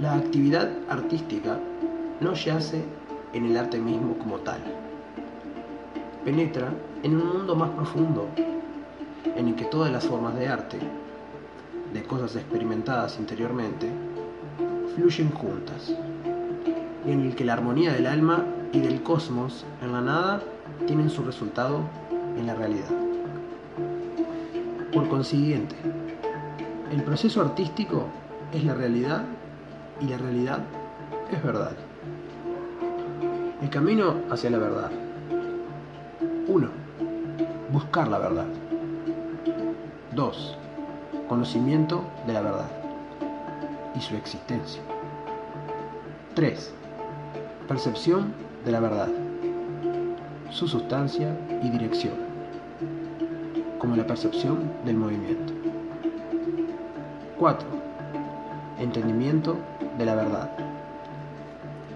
La 0.00 0.14
actividad 0.14 0.68
artística 0.90 1.58
no 2.20 2.34
yace 2.34 2.84
en 3.32 3.46
el 3.46 3.56
arte 3.56 3.78
mismo 3.78 4.18
como 4.18 4.36
tal. 4.40 4.60
Penetra 6.22 6.70
en 7.02 7.16
un 7.16 7.26
mundo 7.26 7.56
más 7.56 7.70
profundo, 7.70 8.28
en 9.34 9.48
el 9.48 9.54
que 9.54 9.64
todas 9.64 9.90
las 9.90 10.04
formas 10.04 10.36
de 10.36 10.48
arte, 10.48 10.76
de 11.94 12.02
cosas 12.02 12.36
experimentadas 12.36 13.18
interiormente, 13.18 13.88
fluyen 14.94 15.30
juntas, 15.30 15.90
y 17.06 17.12
en 17.12 17.22
el 17.22 17.34
que 17.34 17.46
la 17.46 17.54
armonía 17.54 17.94
del 17.94 18.06
alma 18.06 18.44
y 18.74 18.80
del 18.80 19.02
cosmos 19.02 19.64
en 19.82 19.92
la 19.92 20.02
nada 20.02 20.42
tienen 20.86 21.08
su 21.08 21.22
resultado 21.22 21.80
en 22.36 22.46
la 22.46 22.54
realidad. 22.54 22.90
Por 24.92 25.08
consiguiente, 25.08 25.74
el 26.92 27.02
proceso 27.02 27.40
artístico 27.40 28.04
es 28.52 28.62
la 28.62 28.74
realidad 28.74 29.24
y 30.00 30.06
la 30.06 30.18
realidad 30.18 30.60
es 31.30 31.42
verdad. 31.42 31.72
El 33.62 33.70
camino 33.70 34.16
hacia 34.30 34.50
la 34.50 34.58
verdad. 34.58 34.90
1. 36.48 36.68
Buscar 37.72 38.08
la 38.08 38.18
verdad. 38.18 38.46
2. 40.14 40.58
Conocimiento 41.28 42.04
de 42.26 42.32
la 42.32 42.42
verdad 42.42 42.70
y 43.96 44.00
su 44.00 44.14
existencia. 44.14 44.82
3. 46.34 46.72
Percepción 47.66 48.32
de 48.64 48.72
la 48.72 48.80
verdad, 48.80 49.08
su 50.50 50.68
sustancia 50.68 51.36
y 51.62 51.70
dirección, 51.70 52.14
como 53.78 53.96
la 53.96 54.06
percepción 54.06 54.70
del 54.84 54.96
movimiento. 54.96 55.52
4. 57.38 57.68
Entendimiento 58.78 59.56
de 59.98 60.04
la 60.04 60.14
verdad. 60.14 60.50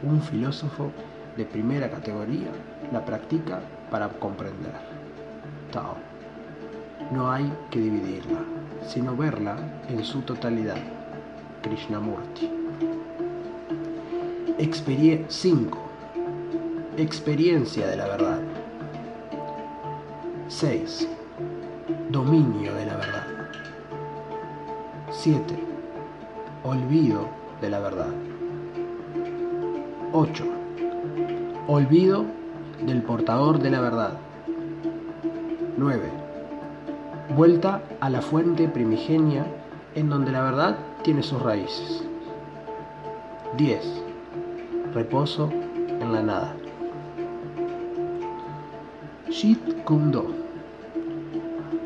Un 0.02 0.20
filósofo 0.22 0.90
de 1.36 1.44
primera 1.44 1.90
categoría 1.90 2.50
la 2.92 3.04
practica 3.04 3.60
para 3.90 4.08
comprender. 4.08 4.72
Tao. 5.72 5.96
No 7.10 7.30
hay 7.30 7.52
que 7.70 7.80
dividirla, 7.80 8.40
sino 8.86 9.16
verla 9.16 9.56
en 9.88 10.04
su 10.04 10.22
totalidad. 10.22 10.76
Krishnamurti. 11.62 12.50
5. 15.28 15.78
Experiencia 16.96 17.86
de 17.86 17.96
la 17.96 18.06
verdad. 18.06 18.40
6. 20.48 21.08
Dominio 22.10 22.74
de 22.74 22.86
la 22.86 22.96
verdad. 22.96 23.26
7. 25.10 25.54
Olvido 26.62 27.39
de 27.60 27.70
la 27.70 27.80
verdad. 27.80 28.08
8. 30.12 30.44
Olvido 31.66 32.24
del 32.84 33.02
portador 33.02 33.58
de 33.58 33.70
la 33.70 33.80
verdad. 33.80 34.12
9. 35.76 36.02
Vuelta 37.36 37.82
a 38.00 38.10
la 38.10 38.22
fuente 38.22 38.68
primigenia 38.68 39.46
en 39.94 40.08
donde 40.08 40.32
la 40.32 40.42
verdad 40.42 40.76
tiene 41.02 41.22
sus 41.22 41.40
raíces. 41.40 42.04
10. 43.56 44.02
Reposo 44.94 45.50
en 46.00 46.12
la 46.12 46.22
nada. 46.22 46.54
Shit 49.28 49.84
Kundo. 49.84 50.26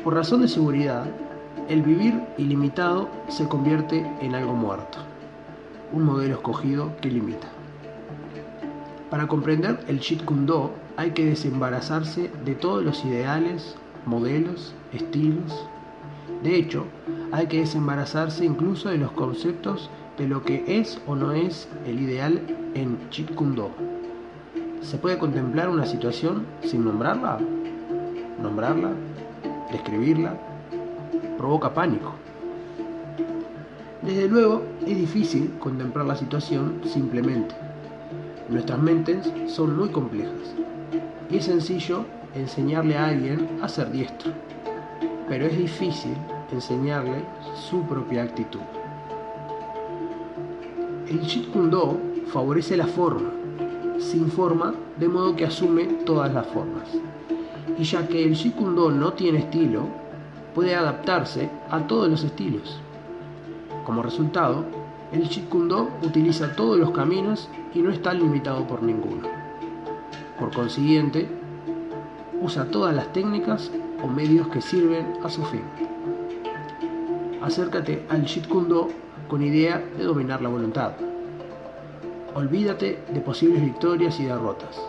Por 0.03 0.15
razón 0.15 0.41
de 0.41 0.47
seguridad, 0.47 1.05
el 1.69 1.81
vivir 1.81 2.21
ilimitado 2.37 3.09
se 3.27 3.47
convierte 3.47 4.05
en 4.21 4.35
algo 4.35 4.53
muerto, 4.53 4.99
un 5.91 6.03
modelo 6.03 6.35
escogido 6.35 6.95
que 7.01 7.09
limita. 7.09 7.47
Para 9.09 9.27
comprender 9.27 9.79
el 9.87 9.99
Shit 9.99 10.25
Kundo 10.25 10.73
hay 10.97 11.11
que 11.11 11.25
desembarazarse 11.25 12.31
de 12.43 12.55
todos 12.55 12.83
los 12.83 13.05
ideales, 13.05 13.75
modelos, 14.05 14.73
estilos. 14.93 15.67
De 16.43 16.55
hecho, 16.55 16.85
hay 17.31 17.47
que 17.47 17.59
desembarazarse 17.59 18.45
incluso 18.45 18.89
de 18.89 18.97
los 18.97 19.11
conceptos 19.11 19.89
de 20.17 20.27
lo 20.27 20.43
que 20.43 20.63
es 20.67 20.99
o 21.07 21.15
no 21.15 21.31
es 21.33 21.67
el 21.85 21.99
ideal 22.01 22.41
en 22.73 22.97
Chit 23.09 23.33
Kundo. 23.35 23.69
¿Se 24.81 24.97
puede 24.97 25.17
contemplar 25.17 25.69
una 25.69 25.85
situación 25.85 26.45
sin 26.63 26.85
nombrarla? 26.85 27.39
Nombrarla, 28.41 28.91
describirla, 29.71 30.37
provoca 31.37 31.73
pánico. 31.73 32.13
Desde 34.05 34.27
luego, 34.27 34.61
es 34.85 34.95
difícil 34.95 35.55
contemplar 35.59 36.05
la 36.05 36.15
situación 36.15 36.79
simplemente. 36.85 37.55
Nuestras 38.49 38.79
mentes 38.79 39.27
son 39.47 39.75
muy 39.75 39.89
complejas 39.89 40.53
y 41.31 41.37
es 41.37 41.45
sencillo 41.45 42.05
enseñarle 42.35 42.95
a 42.97 43.07
alguien 43.07 43.47
a 43.63 43.67
ser 43.67 43.91
diestro, 43.91 44.31
pero 45.27 45.45
es 45.45 45.57
difícil 45.57 46.13
enseñarle 46.51 47.23
su 47.67 47.81
propia 47.81 48.21
actitud. 48.21 48.59
El 51.09 51.21
Jeet 51.21 51.51
Do 51.51 51.97
favorece 52.27 52.77
la 52.77 52.85
forma, 52.85 53.31
sin 53.97 54.29
forma, 54.29 54.75
de 54.99 55.07
modo 55.07 55.35
que 55.35 55.47
asume 55.47 55.85
todas 56.05 56.31
las 56.31 56.45
formas. 56.45 56.87
Y 57.75 57.83
ya 57.83 58.07
que 58.07 58.23
el 58.23 58.35
Jeet 58.35 58.55
Kune 58.55 58.75
Do 58.75 58.91
no 58.91 59.13
tiene 59.13 59.39
estilo, 59.39 59.87
puede 60.53 60.75
adaptarse 60.75 61.49
a 61.71 61.87
todos 61.87 62.07
los 62.07 62.23
estilos. 62.23 62.79
Como 63.85 64.01
resultado, 64.01 64.65
el 65.11 65.29
Jeet 65.29 65.47
Kune 65.47 65.67
Do 65.67 65.89
utiliza 66.01 66.55
todos 66.55 66.79
los 66.79 66.89
caminos 66.89 67.49
y 67.73 67.79
no 67.79 67.91
está 67.91 68.13
limitado 68.15 68.65
por 68.65 68.81
ninguno. 68.81 69.27
Por 70.39 70.51
consiguiente, 70.51 71.27
usa 72.41 72.65
todas 72.65 72.95
las 72.95 73.13
técnicas 73.13 73.71
o 74.03 74.07
medios 74.07 74.47
que 74.47 74.59
sirven 74.59 75.13
a 75.23 75.29
su 75.29 75.43
fin. 75.45 75.61
Acércate 77.43 78.03
al 78.09 78.25
Jeet 78.25 78.47
con 78.47 79.43
idea 79.43 79.83
de 79.97 80.03
dominar 80.03 80.41
la 80.41 80.49
voluntad. 80.49 80.93
Olvídate 82.33 83.03
de 83.13 83.21
posibles 83.21 83.61
victorias 83.61 84.19
y 84.19 84.25
derrotas. 84.25 84.81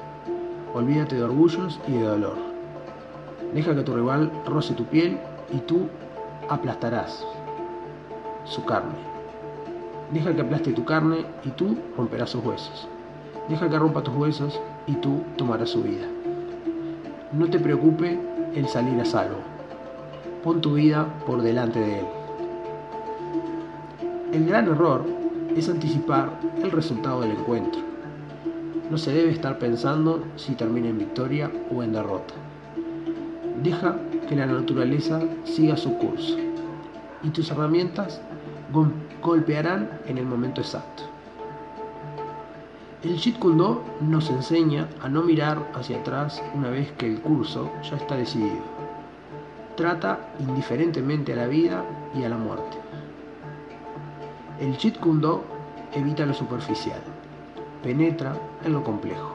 Olvídate 0.72 1.16
de 1.16 1.22
orgullos 1.22 1.78
y 1.86 1.92
de 1.92 2.02
dolor. 2.02 2.38
Deja 3.52 3.74
que 3.74 3.82
tu 3.82 3.94
rival 3.94 4.32
roce 4.46 4.72
tu 4.72 4.84
piel 4.86 5.18
y 5.52 5.58
tú 5.58 5.86
aplastarás 6.48 7.24
su 8.46 8.64
carne. 8.64 8.94
Deja 10.12 10.34
que 10.34 10.40
aplaste 10.40 10.72
tu 10.72 10.84
carne 10.84 11.26
y 11.44 11.50
tú 11.50 11.76
romperás 11.96 12.30
sus 12.30 12.44
huesos. 12.44 12.88
Deja 13.48 13.68
que 13.68 13.78
rompa 13.78 14.02
tus 14.02 14.14
huesos 14.14 14.60
y 14.86 14.94
tú 14.94 15.22
tomarás 15.36 15.70
su 15.70 15.82
vida. 15.82 16.06
No 17.32 17.48
te 17.48 17.58
preocupe 17.58 18.18
el 18.54 18.68
salir 18.68 19.00
a 19.00 19.04
salvo. 19.04 19.38
Pon 20.42 20.60
tu 20.60 20.74
vida 20.74 21.06
por 21.26 21.42
delante 21.42 21.80
de 21.80 21.98
él. 22.00 22.06
El 24.32 24.46
gran 24.46 24.68
error 24.68 25.04
es 25.56 25.68
anticipar 25.68 26.30
el 26.62 26.70
resultado 26.70 27.22
del 27.22 27.32
encuentro. 27.32 27.80
No 28.90 28.98
se 28.98 29.12
debe 29.12 29.32
estar 29.32 29.58
pensando 29.58 30.22
si 30.36 30.54
termina 30.54 30.88
en 30.88 30.98
victoria 30.98 31.50
o 31.74 31.82
en 31.82 31.92
derrota. 31.92 32.34
Deja 33.62 33.96
que 34.28 34.36
la 34.36 34.46
naturaleza 34.46 35.20
siga 35.44 35.76
su 35.76 35.96
curso 35.98 36.36
y 37.22 37.30
tus 37.30 37.50
herramientas 37.50 38.20
golpearán 39.22 39.91
en 40.06 40.19
el 40.19 40.27
momento 40.27 40.60
exacto. 40.60 41.04
El 43.03 43.19
Jeet 43.19 43.38
Kune 43.38 43.59
Do 43.59 43.82
nos 44.00 44.31
enseña 44.31 44.88
a 45.00 45.09
no 45.09 45.22
mirar 45.22 45.71
hacia 45.75 45.99
atrás 45.99 46.43
una 46.54 46.71
vez 46.71 46.91
que 46.93 47.06
el 47.06 47.21
curso 47.21 47.71
ya 47.88 47.97
está 47.97 48.16
decidido. 48.16 48.65
Trata 49.76 50.19
indiferentemente 50.41 51.34
a 51.34 51.37
la 51.37 51.47
vida 51.47 51.84
y 52.15 52.25
a 52.25 52.28
la 52.28 52.37
muerte. 52.37 52.78
El 54.59 54.76
Jeet 54.76 54.99
Kune 54.99 55.20
Do 55.20 55.44
evita 55.93 56.26
lo 56.26 56.35
superficial, 56.35 57.00
penetra 57.82 58.35
en 58.64 58.73
lo 58.73 58.82
complejo, 58.82 59.35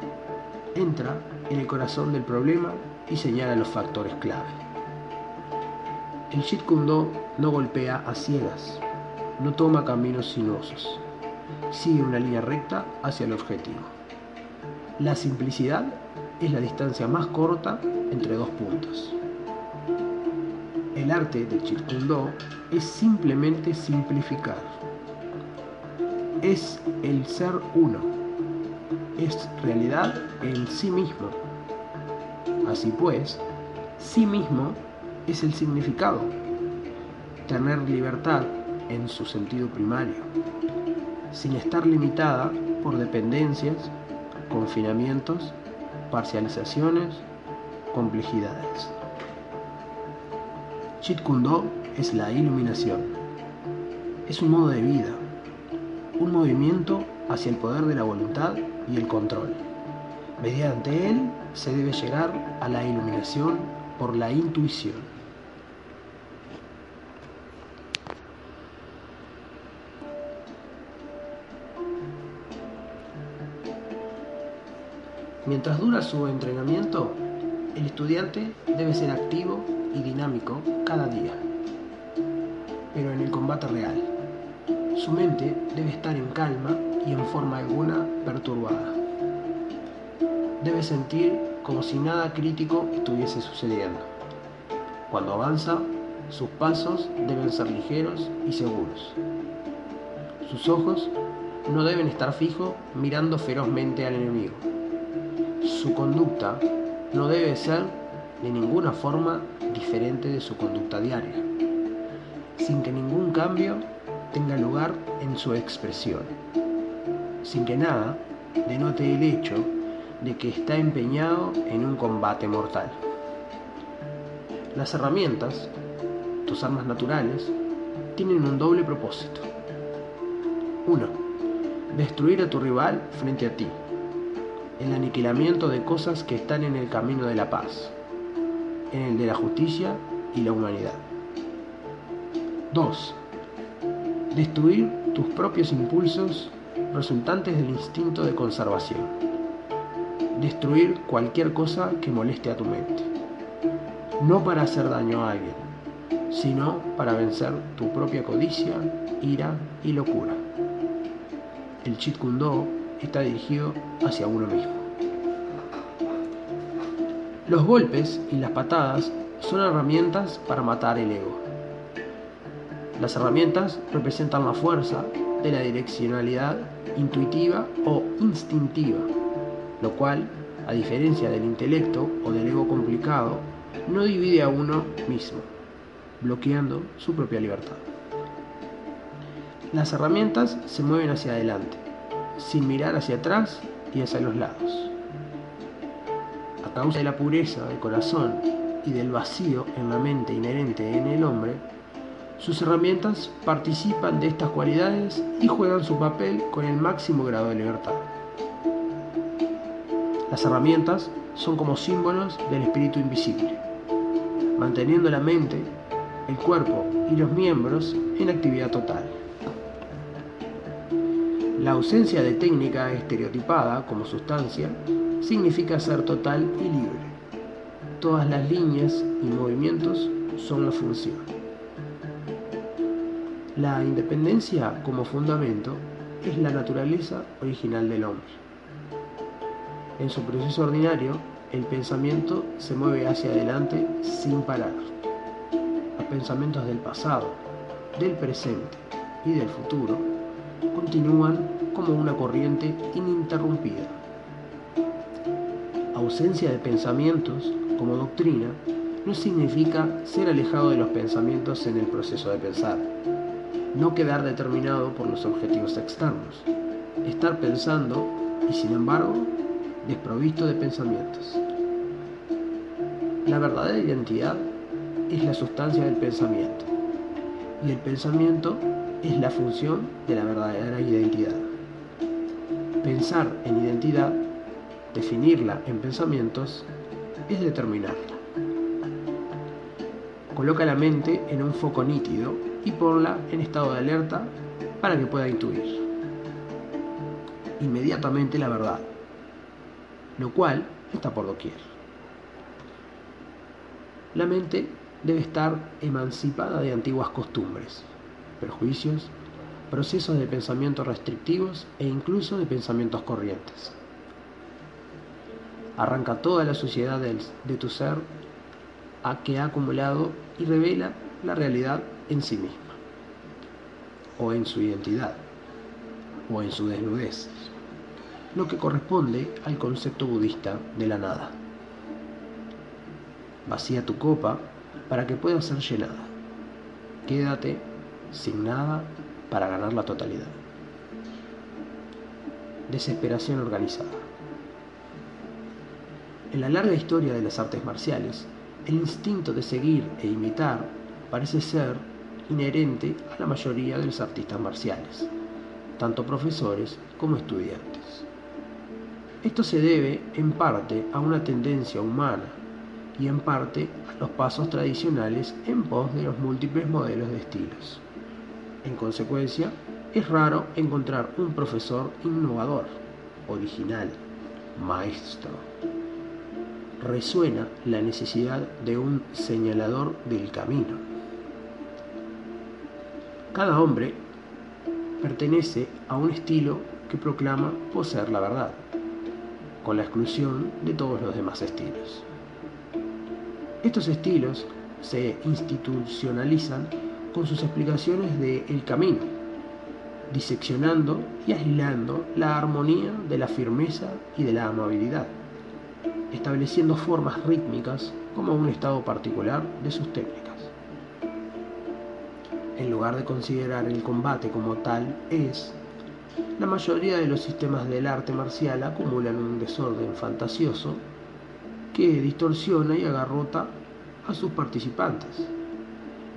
entra 0.76 1.16
en 1.50 1.60
el 1.60 1.68
corazón 1.68 2.12
del 2.12 2.24
problema 2.24 2.74
y 3.10 3.16
señala 3.16 3.56
los 3.56 3.68
factores 3.68 4.16
clave. 4.16 4.50
El 6.32 6.42
Jeet 6.42 6.66
Kune 6.66 6.88
Do 6.88 7.08
no 7.38 7.52
golpea 7.52 8.04
a 8.06 8.16
ciegas, 8.16 8.82
no 9.44 9.54
toma 9.54 9.84
caminos 9.84 10.32
sinuosos, 10.32 11.00
sigue 11.72 12.04
una 12.04 12.20
línea 12.20 12.42
recta 12.42 12.86
hacia 13.02 13.26
el 13.26 13.34
objetivo. 13.34 13.80
La 15.00 15.16
simplicidad 15.16 15.86
es 16.40 16.52
la 16.52 16.60
distancia 16.60 17.08
más 17.08 17.26
corta 17.28 17.80
entre 18.12 18.36
dos 18.36 18.50
puntos. 18.50 19.14
El 20.96 21.10
arte 21.10 21.48
Kune 21.48 22.06
Do 22.06 22.30
es 22.72 22.84
simplemente 22.84 23.74
simplificar. 23.74 24.62
Es 26.44 26.80
el 27.02 27.26
ser 27.26 27.54
uno. 27.74 28.00
Es 29.18 29.50
realidad 29.64 30.14
en 30.44 30.68
sí 30.68 30.92
mismo. 30.92 31.30
Así 32.70 32.94
pues, 33.00 33.40
sí 33.98 34.26
mismo 34.26 34.74
es 35.26 35.44
el 35.44 35.54
significado. 35.54 36.20
Tener 37.48 37.80
libertad 37.80 38.44
en 38.92 39.08
su 39.08 39.26
sentido 39.26 39.68
primario. 39.68 40.16
sin 41.32 41.56
estar 41.56 41.88
limitada 41.88 42.52
por 42.84 42.98
dependencias, 42.98 43.90
confinamientos, 44.50 45.54
parcializaciones, 46.12 47.16
complejidades. 47.96 48.90
Chit 51.00 51.22
Kund 51.24 51.48
es 51.98 52.14
la 52.14 52.32
iluminación. 52.34 53.02
Es 54.28 54.42
un 54.42 54.52
modo 54.52 54.68
de 54.68 54.82
vida, 54.82 55.16
un 56.20 56.34
movimiento 56.34 57.04
hacia 57.30 57.50
el 57.50 57.58
poder 57.58 57.86
de 57.86 57.96
la 57.96 58.04
voluntad 58.04 58.56
y 58.88 58.98
el 58.98 59.08
control. 59.08 59.54
Mediante 60.42 61.10
él 61.10 61.30
se 61.54 61.76
debe 61.76 61.94
llegar 61.94 62.58
a 62.60 62.68
la 62.68 62.84
iluminación 62.84 63.58
por 63.98 64.16
la 64.16 64.32
intuición. 64.32 65.11
Mientras 75.52 75.82
dura 75.82 76.02
su 76.02 76.28
entrenamiento, 76.28 77.12
el 77.76 77.86
estudiante 77.86 78.54
debe 78.68 78.94
ser 78.94 79.12
activo 79.12 79.60
y 79.94 80.02
dinámico 80.02 80.62
cada 80.86 81.08
día, 81.08 81.34
pero 82.94 83.12
en 83.12 83.20
el 83.20 83.30
combate 83.30 83.68
real. 83.68 84.02
Su 84.96 85.12
mente 85.12 85.54
debe 85.76 85.90
estar 85.90 86.16
en 86.16 86.28
calma 86.28 86.78
y 87.06 87.12
en 87.12 87.26
forma 87.26 87.58
alguna 87.58 88.08
perturbada. 88.24 88.94
Debe 90.64 90.82
sentir 90.82 91.38
como 91.64 91.84
si 91.84 92.00
nada 92.00 92.32
crítico 92.32 92.88
estuviese 92.94 93.42
sucediendo. 93.42 94.00
Cuando 95.12 95.34
avanza, 95.34 95.80
sus 96.30 96.48
pasos 96.52 97.10
deben 97.28 97.52
ser 97.52 97.70
ligeros 97.70 98.32
y 98.48 98.54
seguros. 98.54 99.14
Sus 100.50 100.70
ojos 100.70 101.10
no 101.70 101.84
deben 101.84 102.08
estar 102.08 102.32
fijos 102.32 102.72
mirando 102.96 103.38
ferozmente 103.38 104.08
al 104.08 104.16
enemigo. 104.16 104.71
Su 105.82 105.96
conducta 105.96 106.60
no 107.12 107.28
debe 107.28 107.56
ser 107.56 107.82
de 108.44 108.52
ninguna 108.52 108.92
forma 108.92 109.42
diferente 109.74 110.28
de 110.28 110.40
su 110.40 110.56
conducta 110.56 111.00
diaria, 111.00 111.34
sin 112.58 112.84
que 112.84 112.92
ningún 112.92 113.32
cambio 113.32 113.78
tenga 114.32 114.58
lugar 114.58 114.94
en 115.22 115.36
su 115.40 115.56
expresión, 115.56 116.22
sin 117.42 117.66
que 117.66 117.76
nada 117.76 118.16
denote 118.68 119.12
el 119.12 119.24
hecho 119.24 119.56
de 120.22 120.38
que 120.38 120.50
está 120.50 120.76
empeñado 120.76 121.52
en 121.68 121.84
un 121.84 121.96
combate 121.96 122.48
mortal. 122.48 122.92
Las 124.76 124.94
herramientas, 124.94 125.68
tus 126.46 126.64
armas 126.64 126.86
naturales, 126.86 127.52
tienen 128.16 128.46
un 128.46 128.60
doble 128.60 128.84
propósito. 128.84 129.42
1. 130.86 131.08
Destruir 131.98 132.44
a 132.44 132.50
tu 132.52 132.60
rival 132.60 133.02
frente 133.20 133.48
a 133.48 133.58
ti. 133.58 133.66
El 134.82 134.94
aniquilamiento 134.94 135.68
de 135.68 135.84
cosas 135.84 136.24
que 136.24 136.34
están 136.34 136.64
en 136.64 136.76
el 136.76 136.90
camino 136.90 137.28
de 137.28 137.36
la 137.36 137.52
paz, 137.52 137.92
en 138.92 139.04
el 139.04 139.18
de 139.20 139.28
la 139.28 139.36
justicia 139.36 139.96
y 140.34 140.42
la 140.42 140.54
humanidad. 140.54 140.96
2. 142.74 143.16
Destruir 144.36 144.90
tus 145.14 145.28
propios 145.28 145.72
impulsos 145.72 146.50
resultantes 146.96 147.56
del 147.56 147.70
instinto 147.70 148.24
de 148.24 148.34
conservación. 148.34 149.02
Destruir 150.42 151.00
cualquier 151.02 151.54
cosa 151.54 151.92
que 152.02 152.10
moleste 152.10 152.50
a 152.50 152.58
tu 152.58 152.66
mente. 152.66 153.04
No 154.24 154.44
para 154.44 154.64
hacer 154.64 154.90
daño 154.90 155.22
a 155.24 155.34
alguien, 155.34 155.54
sino 156.32 156.80
para 156.98 157.14
vencer 157.14 157.54
tu 157.76 157.94
propia 157.94 158.24
codicia, 158.24 158.74
ira 159.22 159.54
y 159.84 159.92
locura. 159.92 160.34
El 161.86 161.98
Chit 161.98 162.18
está 163.02 163.22
dirigido 163.22 163.74
hacia 164.06 164.28
uno 164.28 164.48
mismo. 164.48 164.74
Los 167.48 167.66
golpes 167.66 168.22
y 168.32 168.36
las 168.36 168.52
patadas 168.52 169.12
son 169.40 169.60
herramientas 169.60 170.40
para 170.48 170.62
matar 170.62 170.98
el 170.98 171.12
ego. 171.12 171.38
Las 173.02 173.16
herramientas 173.16 173.80
representan 173.92 174.46
la 174.46 174.54
fuerza 174.54 175.04
de 175.44 175.52
la 175.52 175.62
direccionalidad 175.62 176.58
intuitiva 176.98 177.66
o 177.86 178.04
instintiva, 178.20 179.00
lo 179.82 179.92
cual, 179.92 180.30
a 180.68 180.74
diferencia 180.74 181.30
del 181.30 181.44
intelecto 181.44 182.08
o 182.24 182.32
del 182.32 182.48
ego 182.48 182.68
complicado, 182.68 183.40
no 183.88 184.04
divide 184.04 184.44
a 184.44 184.50
uno 184.50 184.86
mismo, 185.08 185.40
bloqueando 186.22 186.84
su 186.98 187.16
propia 187.16 187.42
libertad. 187.42 187.78
Las 189.74 189.94
herramientas 189.94 190.58
se 190.68 190.84
mueven 190.84 191.10
hacia 191.10 191.32
adelante, 191.32 191.81
sin 192.42 192.68
mirar 192.68 192.96
hacia 192.96 193.16
atrás 193.16 193.60
y 193.94 194.02
hacia 194.02 194.20
los 194.20 194.36
lados. 194.36 194.90
A 196.66 196.74
causa 196.74 197.00
de 197.00 197.04
la 197.04 197.16
pureza 197.16 197.66
del 197.66 197.80
corazón 197.80 198.36
y 198.86 198.92
del 198.92 199.12
vacío 199.12 199.66
en 199.78 199.90
la 199.90 200.00
mente 200.00 200.34
inherente 200.34 200.98
en 200.98 201.08
el 201.08 201.24
hombre, 201.24 201.54
sus 202.38 202.62
herramientas 202.62 203.30
participan 203.46 204.20
de 204.20 204.28
estas 204.28 204.50
cualidades 204.50 205.24
y 205.40 205.48
juegan 205.48 205.84
su 205.84 205.98
papel 205.98 206.42
con 206.50 206.66
el 206.66 206.78
máximo 206.78 207.24
grado 207.24 207.50
de 207.50 207.56
libertad. 207.56 207.94
Las 210.32 210.44
herramientas 210.46 211.12
son 211.36 211.56
como 211.56 211.78
símbolos 211.78 212.40
del 212.50 212.64
espíritu 212.64 213.00
invisible, 213.00 213.58
manteniendo 214.58 215.10
la 215.10 215.20
mente, 215.20 215.62
el 216.28 216.36
cuerpo 216.38 216.86
y 217.12 217.16
los 217.16 217.32
miembros 217.32 217.96
en 218.18 218.30
actividad 218.30 218.72
total. 218.72 219.21
La 221.62 221.74
ausencia 221.74 222.24
de 222.24 222.34
técnica 222.34 222.92
estereotipada 222.92 223.86
como 223.86 224.04
sustancia 224.04 224.68
significa 225.22 225.80
ser 225.80 226.02
total 226.02 226.42
y 226.60 226.64
libre. 226.64 227.00
Todas 228.00 228.28
las 228.28 228.50
líneas 228.50 229.06
y 229.22 229.28
movimientos 229.28 230.10
son 230.38 230.66
la 230.66 230.72
función. 230.72 231.18
La 233.58 233.84
independencia 233.84 234.82
como 234.84 235.06
fundamento 235.06 235.76
es 236.26 236.36
la 236.40 236.50
naturaleza 236.50 237.22
original 237.44 237.88
del 237.88 238.06
hombre. 238.06 238.26
En 240.00 240.10
su 240.10 240.22
proceso 240.24 240.64
ordinario, 240.64 241.20
el 241.52 241.62
pensamiento 241.66 242.44
se 242.58 242.74
mueve 242.74 243.08
hacia 243.08 243.30
adelante 243.30 243.86
sin 244.02 244.42
parar. 244.42 244.74
Los 246.00 246.08
pensamientos 246.08 246.66
del 246.66 246.80
pasado, 246.80 247.28
del 248.00 248.14
presente 248.14 248.80
y 249.26 249.34
del 249.34 249.48
futuro 249.48 250.11
continúan 250.76 251.48
como 251.74 251.94
una 251.94 252.16
corriente 252.16 252.74
ininterrumpida. 252.96 253.88
Ausencia 255.96 256.52
de 256.52 256.60
pensamientos 256.60 257.52
como 257.78 257.96
doctrina 257.96 258.48
no 259.06 259.14
significa 259.14 259.88
ser 260.06 260.30
alejado 260.30 260.70
de 260.70 260.78
los 260.78 260.90
pensamientos 260.90 261.66
en 261.68 261.78
el 261.78 261.86
proceso 261.86 262.30
de 262.30 262.38
pensar 262.38 262.78
no 263.76 263.96
quedar 263.96 264.24
determinado 264.24 264.90
por 264.94 265.08
los 265.08 265.26
objetivos 265.26 265.78
externos, 265.78 266.44
estar 267.06 267.40
pensando 267.40 268.06
y 268.50 268.54
sin 268.54 268.74
embargo 268.74 269.14
desprovisto 269.88 270.46
de 270.46 270.54
pensamientos. 270.54 271.38
La 273.28 273.40
verdadera 273.40 273.78
identidad 273.78 274.36
es 275.10 275.24
la 275.24 275.34
sustancia 275.34 275.86
del 275.86 275.96
pensamiento 275.96 276.66
y 277.66 277.72
el 277.72 277.78
pensamiento 277.78 278.58
es 279.04 279.18
la 279.20 279.30
función 279.30 279.82
de 280.08 280.16
la 280.16 280.24
verdadera 280.24 280.80
identidad. 280.80 281.36
Pensar 282.84 283.28
en 283.46 283.64
identidad, 283.64 284.12
definirla 284.94 285.62
en 285.68 285.80
pensamientos, 285.80 286.66
es 287.30 287.40
determinarla. 287.40 288.00
Coloca 290.36 290.66
la 290.66 290.76
mente 290.76 291.22
en 291.30 291.44
un 291.44 291.54
foco 291.54 291.84
nítido 291.84 292.34
y 292.66 292.72
ponla 292.72 293.18
en 293.32 293.42
estado 293.42 293.74
de 293.74 293.80
alerta 293.80 294.24
para 294.82 294.98
que 294.98 295.06
pueda 295.06 295.28
intuir 295.28 295.82
inmediatamente 297.62 298.38
la 298.38 298.50
verdad, 298.50 298.80
lo 300.18 300.32
cual 300.32 300.66
está 300.94 301.14
por 301.14 301.26
doquier. 301.28 301.54
La 304.16 304.26
mente 304.26 304.68
debe 305.04 305.22
estar 305.22 305.56
emancipada 305.82 306.60
de 306.62 306.74
antiguas 306.74 307.10
costumbres, 307.10 307.84
prejuicios, 308.42 309.08
procesos 309.70 310.20
de 310.20 310.28
pensamiento 310.28 310.84
restrictivos 310.84 311.66
e 311.80 311.88
incluso 311.88 312.38
de 312.38 312.46
pensamientos 312.46 313.04
corrientes. 313.04 313.72
Arranca 315.78 316.22
toda 316.22 316.44
la 316.44 316.54
suciedad 316.54 317.00
de 317.00 317.56
tu 317.56 317.70
ser 317.70 317.96
a 319.04 319.24
que 319.24 319.40
ha 319.40 319.46
acumulado 319.46 320.12
y 320.38 320.46
revela 320.46 320.92
la 321.24 321.36
realidad 321.36 321.82
en 322.10 322.22
sí 322.22 322.36
misma, 322.36 322.76
o 324.20 324.34
en 324.34 324.46
su 324.46 324.62
identidad, 324.62 325.14
o 326.32 326.42
en 326.42 326.52
su 326.52 326.68
desnudez, 326.68 327.30
lo 328.36 328.48
que 328.48 328.58
corresponde 328.58 329.34
al 329.46 329.58
concepto 329.58 330.06
budista 330.06 330.58
de 330.78 330.88
la 330.88 330.98
nada. 330.98 331.32
Vacía 333.48 333.86
tu 333.86 333.98
copa 333.98 334.38
para 334.90 335.08
que 335.08 335.16
pueda 335.16 335.42
ser 335.42 335.60
llenada. 335.60 336.00
Quédate 337.08 337.71
sin 338.12 338.44
nada 338.44 338.84
para 339.30 339.48
ganar 339.48 339.74
la 339.74 339.84
totalidad. 339.84 340.28
desesperación 342.72 343.40
organizada. 343.40 343.90
En 346.32 346.40
la 346.40 346.50
larga 346.50 346.74
historia 346.74 347.14
de 347.14 347.22
las 347.22 347.38
artes 347.38 347.64
marciales, 347.66 348.26
el 348.66 348.76
instinto 348.76 349.34
de 349.34 349.42
seguir 349.42 349.84
e 350.02 350.08
imitar 350.08 350.66
parece 351.10 351.42
ser 351.42 351.76
inherente 352.30 352.96
a 353.14 353.20
la 353.20 353.26
mayoría 353.26 353.78
de 353.78 353.86
los 353.86 354.00
artistas 354.00 354.40
marciales, 354.40 355.06
tanto 355.78 356.06
profesores 356.06 356.80
como 356.98 357.18
estudiantes. 357.18 358.06
Esto 359.24 359.44
se 359.44 359.60
debe 359.60 360.02
en 360.16 360.32
parte 360.32 360.86
a 360.94 361.00
una 361.00 361.24
tendencia 361.24 361.82
humana 361.82 362.24
y 362.98 363.08
en 363.08 363.20
parte 363.20 363.68
a 363.90 364.00
los 364.00 364.10
pasos 364.12 364.50
tradicionales 364.50 365.36
en 365.46 365.64
pos 365.64 365.94
de 365.94 366.04
los 366.04 366.18
múltiples 366.18 366.68
modelos 366.70 367.10
de 367.10 367.18
estilos. 367.18 367.82
En 368.64 368.76
consecuencia, 368.76 369.52
es 369.94 370.08
raro 370.08 370.46
encontrar 370.56 371.10
un 371.18 371.34
profesor 371.34 371.92
innovador, 372.04 372.66
original, 373.28 373.90
maestro. 374.64 375.32
Resuena 376.84 377.48
la 377.66 377.82
necesidad 377.82 378.40
de 378.64 378.78
un 378.78 379.04
señalador 379.14 379.96
del 380.06 380.30
camino. 380.32 380.78
Cada 383.34 383.60
hombre 383.60 383.94
pertenece 385.02 385.68
a 385.88 385.98
un 385.98 386.12
estilo 386.12 386.60
que 386.90 386.98
proclama 386.98 387.52
poseer 387.74 388.10
la 388.10 388.20
verdad, 388.20 388.52
con 389.64 389.78
la 389.78 389.84
exclusión 389.84 390.52
de 390.64 390.74
todos 390.74 391.02
los 391.02 391.16
demás 391.16 391.42
estilos. 391.42 392.04
Estos 393.64 393.88
estilos 393.88 394.46
se 394.82 395.18
institucionalizan 395.24 396.68
con 397.14 397.28
sus 397.28 397.44
explicaciones 397.44 398.20
de 398.20 398.46
el 398.48 398.64
camino, 398.64 399.00
diseccionando 400.14 401.00
y 401.28 401.34
aislando 401.34 402.06
la 402.16 402.38
armonía 402.38 402.92
de 403.10 403.18
la 403.18 403.28
firmeza 403.28 403.88
y 404.18 404.24
de 404.24 404.34
la 404.34 404.48
amabilidad, 404.48 405.08
estableciendo 406.14 406.76
formas 406.76 407.24
rítmicas 407.26 407.94
como 408.16 408.34
un 408.34 408.50
estado 408.50 408.84
particular 408.84 409.44
de 409.64 409.72
sus 409.72 409.92
técnicas. 409.94 410.50
En 412.58 412.70
lugar 412.70 412.96
de 412.96 413.04
considerar 413.04 413.66
el 413.66 413.82
combate 413.84 414.30
como 414.30 414.56
tal 414.58 414.96
es, 415.10 415.54
la 416.40 416.46
mayoría 416.46 416.98
de 416.98 417.08
los 417.08 417.22
sistemas 417.22 417.68
del 417.68 417.88
arte 417.88 418.14
marcial 418.14 418.64
acumulan 418.64 419.16
un 419.16 419.40
desorden 419.40 419.94
fantasioso 419.96 420.76
que 421.74 421.88
distorsiona 422.02 422.78
y 422.78 422.86
agarrota 422.86 423.48
a 424.08 424.14
sus 424.14 424.32
participantes 424.32 425.28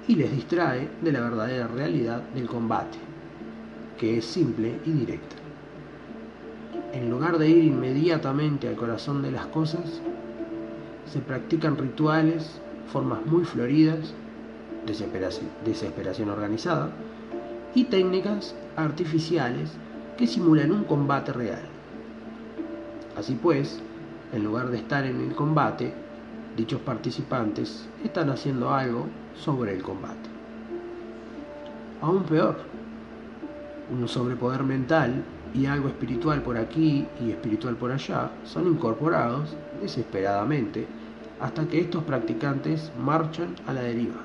y 0.07 0.17
les 0.17 0.31
distrae 0.31 0.89
de 1.01 1.13
la 1.13 1.21
verdadera 1.21 1.67
realidad 1.67 2.23
del 2.35 2.47
combate 2.47 2.99
que 3.99 4.19
es 4.19 4.25
simple 4.25 4.79
y 4.85 4.91
directa. 4.91 5.37
En 6.93 7.11
lugar 7.11 7.39
de 7.39 7.49
ir 7.49 7.65
inmediatamente 7.65 8.69
al 8.69 8.77
corazón 8.77 9.23
de 9.23 9.31
las 9.31 9.47
cosas, 9.47 10.01
se 11.11 11.21
practican 11.21 11.77
rituales, 11.77 12.61
formas 12.93 13.25
muy 13.27 13.45
floridas, 13.45 14.13
desesperación, 14.87 16.29
organizada 16.29 16.91
y 17.75 17.85
técnicas 17.85 18.55
artificiales 18.77 19.71
que 20.17 20.27
simulan 20.27 20.71
un 20.71 20.85
combate 20.85 21.33
real. 21.33 21.63
Así 23.17 23.39
pues, 23.41 23.81
en 24.33 24.45
lugar 24.45 24.71
de 24.71 24.79
estar 24.79 25.07
en 25.07 25.21
el 25.21 25.35
combate, 25.35 25.95
dichos 26.57 26.81
participantes 26.81 27.89
están 28.05 28.31
haciendo 28.31 28.73
algo 28.73 29.07
sobre 29.35 29.75
el 29.75 29.83
combate. 29.83 30.31
Aún 32.01 32.23
peor, 32.25 32.57
un 33.91 34.07
sobrepoder 34.09 34.63
mental 34.63 35.25
y 35.55 35.67
algo 35.67 35.89
espiritual 35.89 36.43
por 36.43 36.57
aquí 36.57 37.07
y 37.25 37.31
espiritual 37.31 37.77
por 37.77 37.93
allá 37.93 38.31
son 38.45 38.67
incorporados 38.67 39.57
desesperadamente 39.81 40.87
hasta 41.41 41.67
que 41.67 41.81
estos 41.81 42.03
practicantes 42.05 42.91
marchan 42.99 43.55
a 43.67 43.73
la 43.73 43.83
deriva, 43.83 44.21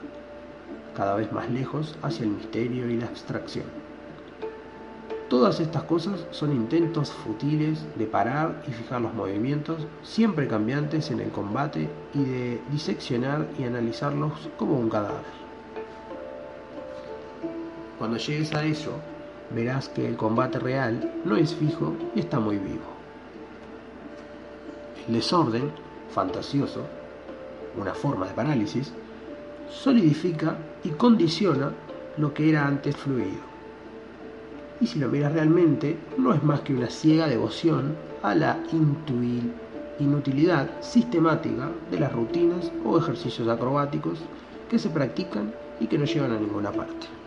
cada 0.95 1.15
vez 1.15 1.31
más 1.31 1.49
lejos 1.49 1.97
hacia 2.01 2.23
el 2.23 2.31
misterio 2.31 2.89
y 2.89 2.97
la 2.97 3.07
abstracción. 3.07 3.88
Todas 5.29 5.59
estas 5.59 5.83
cosas 5.83 6.25
son 6.31 6.51
intentos 6.51 7.11
futiles 7.11 7.85
de 7.95 8.07
parar 8.07 8.63
y 8.67 8.71
fijar 8.71 8.99
los 8.99 9.13
movimientos 9.13 9.85
siempre 10.01 10.47
cambiantes 10.47 11.11
en 11.11 11.19
el 11.19 11.29
combate 11.29 11.87
y 12.15 12.23
de 12.23 12.61
diseccionar 12.71 13.45
y 13.59 13.63
analizarlos 13.63 14.31
como 14.57 14.79
un 14.79 14.89
cadáver. 14.89 15.21
Cuando 17.99 18.17
llegues 18.17 18.55
a 18.55 18.63
eso, 18.63 18.93
verás 19.51 19.87
que 19.89 20.07
el 20.07 20.17
combate 20.17 20.57
real 20.57 21.13
no 21.23 21.35
es 21.35 21.53
fijo 21.53 21.93
y 22.15 22.21
está 22.21 22.39
muy 22.39 22.57
vivo. 22.57 22.89
El 25.07 25.13
desorden, 25.13 25.71
fantasioso, 26.09 26.87
una 27.79 27.93
forma 27.93 28.25
de 28.25 28.33
parálisis, 28.33 28.91
solidifica 29.69 30.57
y 30.83 30.89
condiciona 30.89 31.71
lo 32.17 32.33
que 32.33 32.49
era 32.49 32.65
antes 32.65 32.97
fluido. 32.97 33.48
Y 34.81 34.87
si 34.87 34.99
lo 34.99 35.09
miras 35.09 35.33
realmente, 35.33 35.97
no 36.17 36.33
es 36.33 36.41
más 36.43 36.61
que 36.61 36.73
una 36.73 36.89
ciega 36.89 37.27
devoción 37.27 37.95
a 38.23 38.33
la 38.33 38.57
inutilidad 39.99 40.69
sistemática 40.81 41.69
de 41.91 41.99
las 41.99 42.13
rutinas 42.13 42.71
o 42.85 42.97
ejercicios 42.97 43.47
acrobáticos 43.47 44.19
que 44.69 44.79
se 44.79 44.89
practican 44.89 45.53
y 45.79 45.87
que 45.87 45.97
no 45.97 46.05
llevan 46.05 46.31
a 46.31 46.39
ninguna 46.39 46.71
parte. 46.71 47.18